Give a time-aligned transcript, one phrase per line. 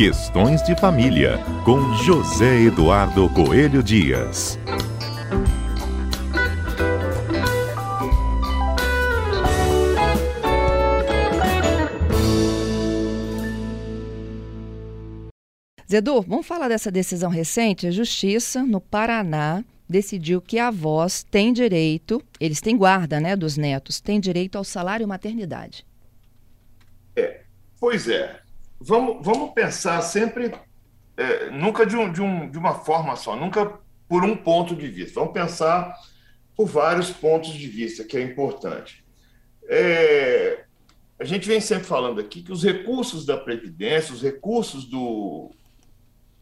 [0.00, 4.58] Questões de Família, com José Eduardo Coelho Dias.
[15.86, 17.86] Zedu, vamos falar dessa decisão recente?
[17.86, 24.00] A Justiça, no Paraná, decidiu que avós têm direito, eles têm guarda né, dos netos,
[24.00, 25.84] têm direito ao salário maternidade.
[27.14, 27.42] É,
[27.78, 28.40] pois é.
[28.80, 30.52] Vamos, vamos pensar sempre,
[31.16, 34.88] é, nunca de, um, de, um, de uma forma só, nunca por um ponto de
[34.88, 35.20] vista.
[35.20, 35.94] Vamos pensar
[36.56, 39.04] por vários pontos de vista, que é importante.
[39.68, 40.64] É,
[41.18, 45.50] a gente vem sempre falando aqui que os recursos da Previdência, os recursos do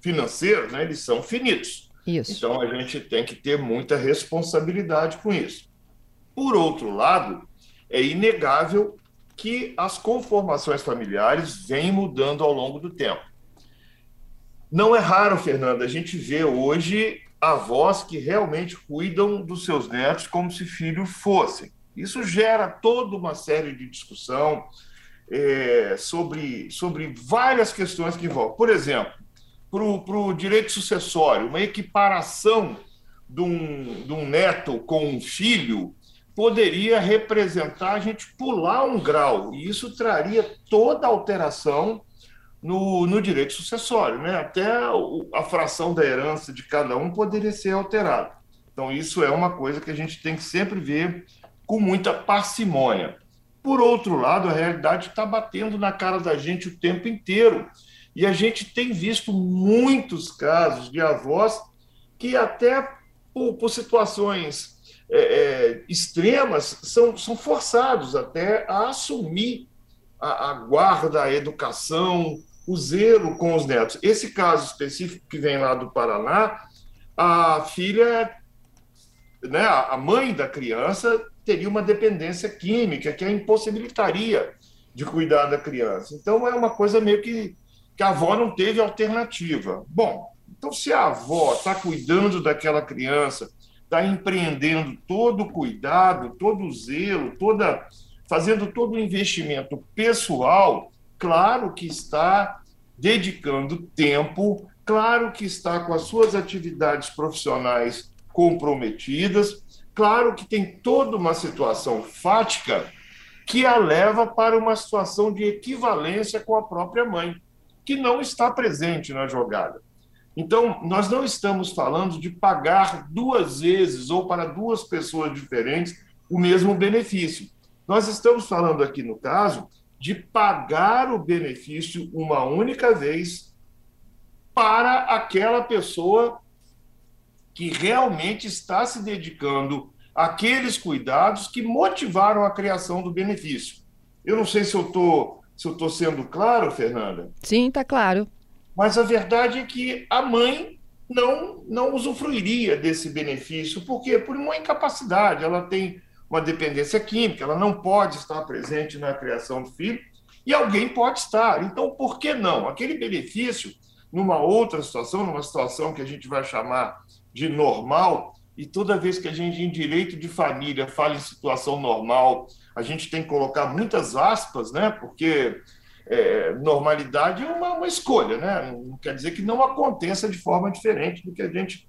[0.01, 1.91] financeiros, né, eles são finitos.
[2.07, 2.33] Isso.
[2.33, 5.69] Então a gente tem que ter muita responsabilidade com isso.
[6.35, 7.47] Por outro lado,
[7.91, 8.98] é inegável
[9.39, 13.23] que as conformações familiares vêm mudando ao longo do tempo.
[14.71, 20.27] Não é raro, Fernanda, a gente vê hoje avós que realmente cuidam dos seus netos
[20.27, 21.71] como se filhos fossem.
[21.97, 24.65] Isso gera toda uma série de discussão
[25.31, 28.57] é, sobre, sobre várias questões que envolvem.
[28.57, 29.13] Por exemplo,
[29.71, 32.77] para o direito sucessório, uma equiparação
[33.29, 35.95] de um, de um neto com um filho
[36.39, 42.01] poderia representar a gente pular um grau, e isso traria toda alteração
[42.63, 44.21] no, no direito sucessório.
[44.21, 44.37] Né?
[44.37, 44.65] Até
[45.35, 48.31] a fração da herança de cada um poderia ser alterada.
[48.73, 51.27] Então, isso é uma coisa que a gente tem que sempre ver
[51.67, 53.17] com muita parcimônia.
[53.61, 57.69] Por outro lado, a realidade está batendo na cara da gente o tempo inteiro
[58.15, 61.61] e a gente tem visto muitos casos de avós
[62.17, 62.89] que, até
[63.35, 64.78] por, por situações
[65.11, 69.69] é, é, extremas, são, são forçados até a assumir
[70.21, 73.99] a, a guarda, a educação, o zelo com os netos.
[74.03, 76.61] Esse caso específico que vem lá do Paraná,
[77.17, 78.31] a filha,
[79.43, 84.53] né, a mãe da criança teria uma dependência química que a impossibilitaria
[84.95, 86.15] de cuidar da criança.
[86.15, 87.57] Então é uma coisa meio que
[87.99, 89.85] que a avó não teve alternativa.
[89.89, 93.51] Bom, então se a avó está cuidando daquela criança,
[93.89, 97.89] está empreendendo todo o cuidado, todo o zelo, toda
[98.29, 102.61] fazendo todo o investimento pessoal, claro que está
[102.99, 111.17] dedicando tempo, claro que está com as suas atividades profissionais comprometidas, claro que tem toda
[111.17, 112.93] uma situação fática
[113.47, 117.41] que a leva para uma situação de equivalência com a própria mãe
[117.87, 119.81] que não está presente na jogada.
[120.41, 126.01] Então, nós não estamos falando de pagar duas vezes ou para duas pessoas diferentes
[126.31, 127.51] o mesmo benefício.
[127.89, 133.53] Nós estamos falando aqui, no caso, de pagar o benefício uma única vez
[134.55, 136.41] para aquela pessoa
[137.53, 143.83] que realmente está se dedicando àqueles cuidados que motivaram a criação do benefício.
[144.25, 147.33] Eu não sei se eu estou se estou sendo claro, Fernanda.
[147.43, 148.29] Sim, está claro.
[148.79, 150.79] Mas a verdade é que a mãe
[151.11, 156.01] não, não usufruiria desse benefício, porque por uma incapacidade, ela tem
[156.31, 159.99] uma dependência química, ela não pode estar presente na criação do filho,
[160.47, 161.65] e alguém pode estar.
[161.65, 162.69] Então, por que não?
[162.69, 163.75] Aquele benefício,
[164.13, 169.19] numa outra situação, numa situação que a gente vai chamar de normal, e toda vez
[169.19, 172.47] que a gente, em direito de família, fala em situação normal,
[172.77, 174.89] a gente tem que colocar muitas aspas, né?
[174.89, 175.61] Porque
[176.09, 178.73] é, normalidade é uma, uma, escolha, né?
[178.73, 181.89] Não quer dizer que não aconteça de forma diferente do que a gente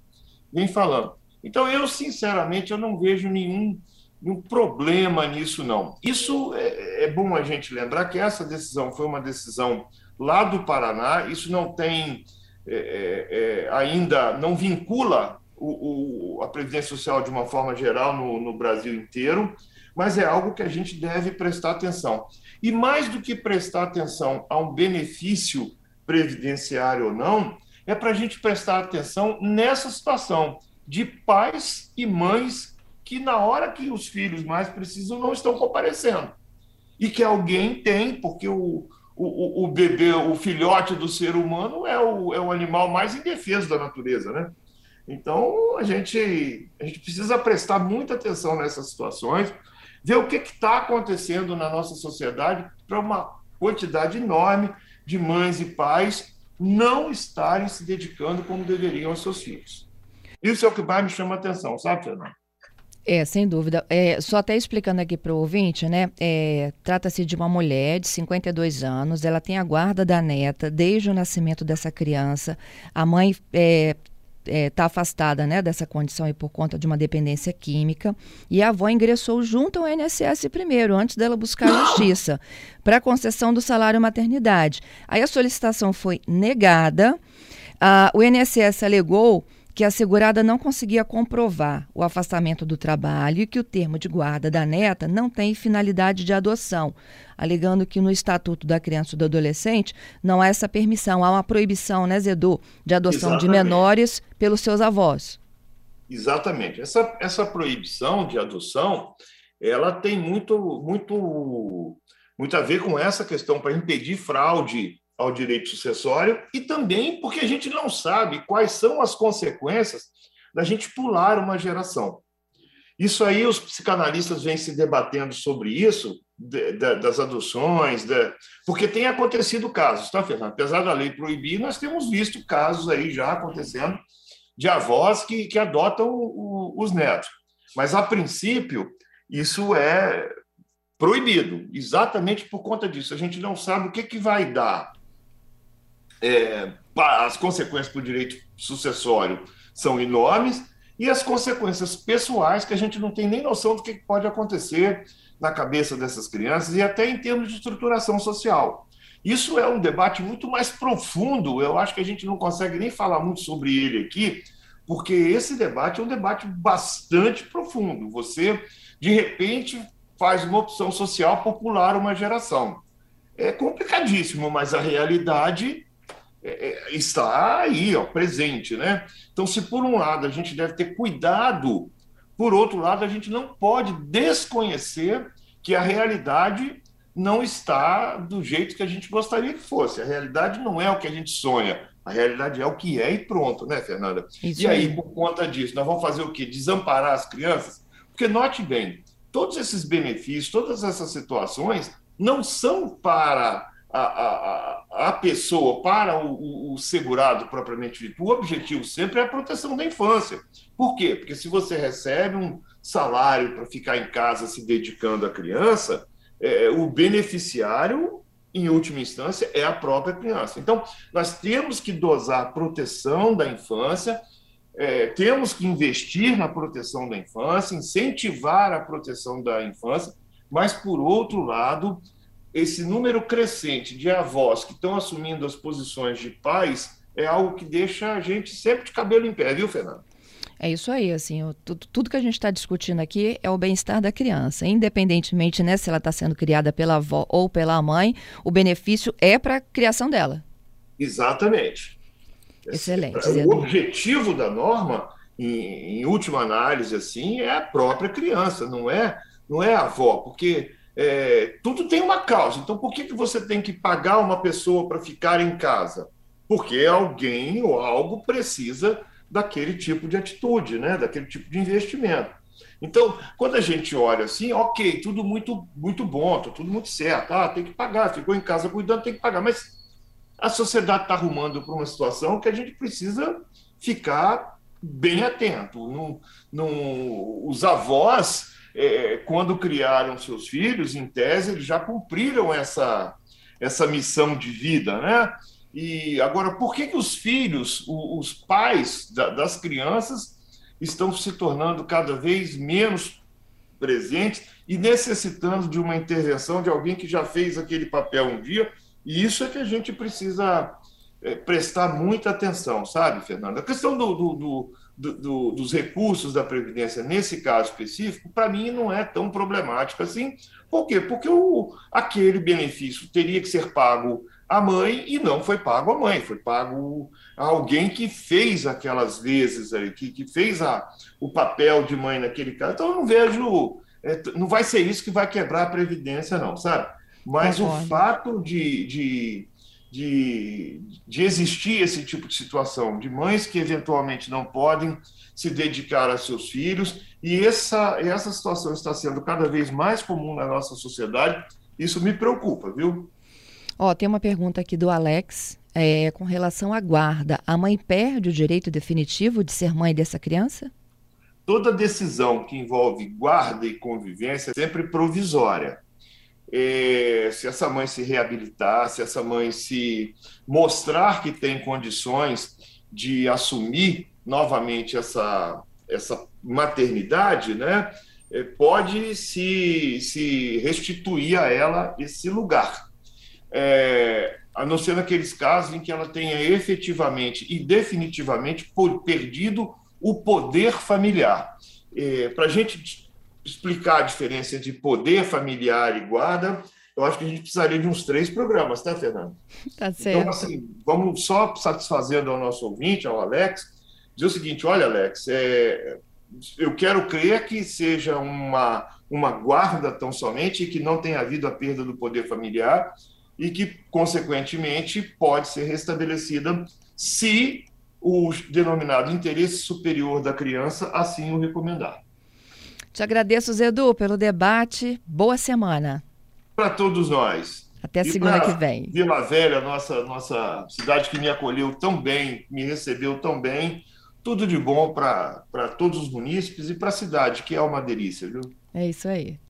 [0.52, 1.14] vem falando.
[1.42, 3.80] Então, eu, sinceramente, eu não vejo nenhum,
[4.20, 5.96] nenhum problema nisso, não.
[6.02, 9.86] Isso é, é bom a gente lembrar que essa decisão foi uma decisão
[10.18, 12.24] lá do Paraná, isso não tem
[12.66, 18.14] é, é, é ainda, não vincula o, o, a Previdência Social de uma forma geral
[18.14, 19.56] no, no Brasil inteiro,
[19.94, 22.26] mas é algo que a gente deve prestar atenção.
[22.62, 25.72] E mais do que prestar atenção a um benefício
[26.06, 32.76] previdenciário ou não, é para a gente prestar atenção nessa situação de pais e mães
[33.04, 36.32] que, na hora que os filhos mais precisam, não estão comparecendo.
[36.98, 41.98] E que alguém tem, porque o, o, o bebê, o filhote do ser humano é
[41.98, 44.50] o, é o animal mais indefeso da natureza, né?
[45.06, 49.52] Então, a gente, a gente precisa prestar muita atenção nessas situações,
[50.02, 54.70] ver o que está acontecendo na nossa sociedade para uma quantidade enorme
[55.04, 59.88] de mães e pais não estarem se dedicando como deveriam aos seus filhos.
[60.42, 62.32] Isso é o que mais me chama a atenção, sabe, Fernando?
[63.06, 63.84] É, sem dúvida.
[63.88, 66.10] É, só até explicando aqui para o ouvinte, né?
[66.20, 71.10] É, Trata-se de uma mulher de 52 anos, ela tem a guarda da neta desde
[71.10, 72.58] o nascimento dessa criança.
[72.94, 73.34] A mãe
[74.44, 78.14] está é, tá afastada né, dessa condição e por conta de uma dependência química.
[78.50, 82.40] E a avó ingressou junto ao INSS primeiro, antes dela buscar a justiça,
[82.82, 84.80] para a concessão do salário maternidade.
[85.06, 87.18] Aí a solicitação foi negada.
[87.80, 89.44] Ah, o INSS alegou
[89.74, 94.08] que a segurada não conseguia comprovar o afastamento do trabalho e que o termo de
[94.08, 96.94] guarda da neta não tem finalidade de adoção,
[97.36, 101.44] alegando que no Estatuto da Criança e do Adolescente não há essa permissão, há uma
[101.44, 103.40] proibição, né, Zedu, de adoção Exatamente.
[103.40, 105.40] de menores pelos seus avós.
[106.08, 106.80] Exatamente.
[106.80, 109.14] Essa, essa proibição de adoção,
[109.60, 111.96] ela tem muito, muito,
[112.36, 117.40] muito a ver com essa questão para impedir fraude ao direito sucessório e também porque
[117.40, 120.04] a gente não sabe quais são as consequências
[120.54, 122.22] da gente pular uma geração.
[122.98, 128.34] Isso aí, os psicanalistas vêm se debatendo sobre isso, de, de, das adoções, de,
[128.66, 130.52] porque tem acontecido casos, tá, Fernando?
[130.52, 133.98] Apesar da lei proibir, nós temos visto casos aí já acontecendo
[134.56, 137.28] de avós que, que adotam o, os netos.
[137.76, 138.90] Mas, a princípio,
[139.30, 140.28] isso é
[140.98, 143.14] proibido, exatamente por conta disso.
[143.14, 144.92] A gente não sabe o que, que vai dar
[146.22, 149.44] é, as consequências para o direito sucessório
[149.74, 150.62] são enormes
[150.98, 155.04] e as consequências pessoais que a gente não tem nem noção do que pode acontecer
[155.40, 158.86] na cabeça dessas crianças e até em termos de estruturação social.
[159.24, 162.90] Isso é um debate muito mais profundo, eu acho que a gente não consegue nem
[162.90, 164.42] falar muito sobre ele aqui,
[164.86, 168.10] porque esse debate é um debate bastante profundo.
[168.10, 168.62] Você,
[168.98, 169.80] de repente,
[170.18, 172.82] faz uma opção social popular uma geração.
[173.36, 175.86] É complicadíssimo, mas a realidade
[176.42, 179.06] é, é, está aí, ó, presente, né?
[179.32, 181.90] Então, se por um lado a gente deve ter cuidado,
[182.36, 185.32] por outro lado a gente não pode desconhecer
[185.62, 186.82] que a realidade
[187.14, 190.00] não está do jeito que a gente gostaria que fosse.
[190.00, 193.12] A realidade não é o que a gente sonha, a realidade é o que é
[193.12, 194.26] e pronto, né, Fernanda?
[194.42, 196.46] Isso e aí, aí, por conta disso, nós vamos fazer o quê?
[196.46, 197.84] Desamparar as crianças?
[198.08, 205.12] Porque note bem, todos esses benefícios, todas essas situações não são para a, a, a
[205.12, 210.40] pessoa, para o, o, segurado propriamente dito, o objetivo sempre é a proteção da infância.
[210.76, 211.16] Por quê?
[211.16, 216.06] Porque se você recebe um salário para ficar em casa se dedicando à criança,
[216.40, 218.20] é, o beneficiário,
[218.54, 220.58] em última instância, é a própria criança.
[220.60, 220.82] Então,
[221.12, 224.20] nós temos que dosar a proteção da infância,
[224.76, 230.14] é, temos que investir na proteção da infância, incentivar a proteção da infância,
[230.50, 232.00] mas, por outro lado,
[232.52, 237.64] esse número crescente de avós que estão assumindo as posições de pais é algo que
[237.64, 240.02] deixa a gente sempre de cabelo em pé, viu, Fernando?
[240.62, 244.00] É isso aí, assim, tudo, tudo que a gente está discutindo aqui é o bem-estar
[244.00, 248.14] da criança, independentemente né, se ela está sendo criada pela avó ou pela mãe,
[248.44, 250.44] o benefício é para a criação dela.
[250.98, 251.98] Exatamente.
[252.66, 253.26] Excelente.
[253.46, 255.08] O objetivo da norma,
[255.38, 259.18] em, em última análise, assim, é a própria criança, não é,
[259.48, 262.58] não é a avó, porque é, tudo tem uma causa.
[262.58, 266.08] Então, por que, que você tem que pagar uma pessoa para ficar em casa?
[266.48, 269.00] Porque alguém ou algo precisa
[269.30, 270.98] daquele tipo de atitude, né?
[270.98, 272.34] daquele tipo de investimento.
[272.82, 277.32] Então, quando a gente olha assim, ok, tudo muito, muito bom, tá tudo muito certo,
[277.32, 279.78] ah, tem que pagar, ficou em casa cuidando, tem que pagar, mas
[280.38, 283.42] a sociedade está arrumando para uma situação que a gente precisa
[283.78, 285.86] ficar bem atento.
[285.88, 286.20] Não,
[286.50, 293.14] não, os avós é, quando criaram seus filhos, em tese, eles já cumpriram essa,
[293.60, 295.32] essa missão de vida, né?
[295.72, 300.38] E agora, por que, que os filhos, os pais das crianças,
[300.80, 303.22] estão se tornando cada vez menos
[303.78, 308.72] presentes e necessitando de uma intervenção de alguém que já fez aquele papel um dia?
[309.06, 310.74] E isso é que a gente precisa
[311.22, 313.58] é, prestar muita atenção, sabe, Fernando?
[313.58, 318.50] A questão do, do, do do, do, dos recursos da Previdência, nesse caso específico, para
[318.50, 320.36] mim não é tão problemático assim.
[320.70, 321.00] Por quê?
[321.00, 325.98] Porque o, aquele benefício teria que ser pago à mãe e não foi pago à
[325.98, 330.86] mãe, foi pago a alguém que fez aquelas vezes aí, que, que fez a,
[331.18, 332.74] o papel de mãe naquele caso.
[332.74, 333.80] Então, eu não vejo.
[334.02, 336.86] É, não vai ser isso que vai quebrar a Previdência, não, sabe?
[337.24, 339.48] Mas o fato de, de
[339.90, 344.96] de, de existir esse tipo de situação, de mães que eventualmente não podem
[345.34, 350.34] se dedicar a seus filhos, e essa, essa situação está sendo cada vez mais comum
[350.34, 351.44] na nossa sociedade,
[351.78, 353.10] isso me preocupa, viu?
[353.78, 357.40] Ó, tem uma pergunta aqui do Alex, é, com relação à guarda.
[357.46, 360.70] A mãe perde o direito definitivo de ser mãe dessa criança?
[361.50, 365.80] toda decisão que envolve guarda e convivência é sempre provisória.
[366.52, 370.14] É, se essa mãe se reabilitar, se essa mãe se
[370.46, 372.56] mostrar que tem condições
[372.92, 377.90] de assumir novamente essa, essa maternidade, né,
[378.32, 382.88] é, pode se, se restituir a ela esse lugar.
[383.52, 388.72] É, a não ser naqueles casos em que ela tenha efetivamente e definitivamente
[389.04, 391.56] perdido o poder familiar.
[391.96, 393.09] É, Para a gente
[393.44, 396.62] explicar a diferença entre poder familiar e guarda,
[396.96, 399.34] eu acho que a gente precisaria de uns três programas, tá, Fernando?
[399.78, 400.18] Tá então, certo.
[400.18, 403.80] Então, assim, vamos só satisfazendo ao nosso ouvinte, ao Alex,
[404.14, 405.98] dizer o seguinte: olha, Alex, é,
[406.58, 411.46] eu quero crer que seja uma, uma guarda tão somente e que não tenha havido
[411.46, 412.94] a perda do poder familiar
[413.38, 417.64] e que, consequentemente, pode ser restabelecida se
[418.00, 422.02] o denominado interesse superior da criança assim o recomendar.
[422.92, 425.00] Te agradeço, Zedu, pelo debate.
[425.06, 426.02] Boa semana.
[426.56, 427.70] Para todos nós.
[427.82, 428.90] Até segunda que vem.
[428.92, 433.84] Vila Velha, nossa, nossa cidade que me acolheu tão bem, me recebeu tão bem.
[434.22, 438.28] Tudo de bom para todos os munícipes e para a cidade, que é uma delícia,
[438.28, 438.42] viu?
[438.74, 439.40] É isso aí.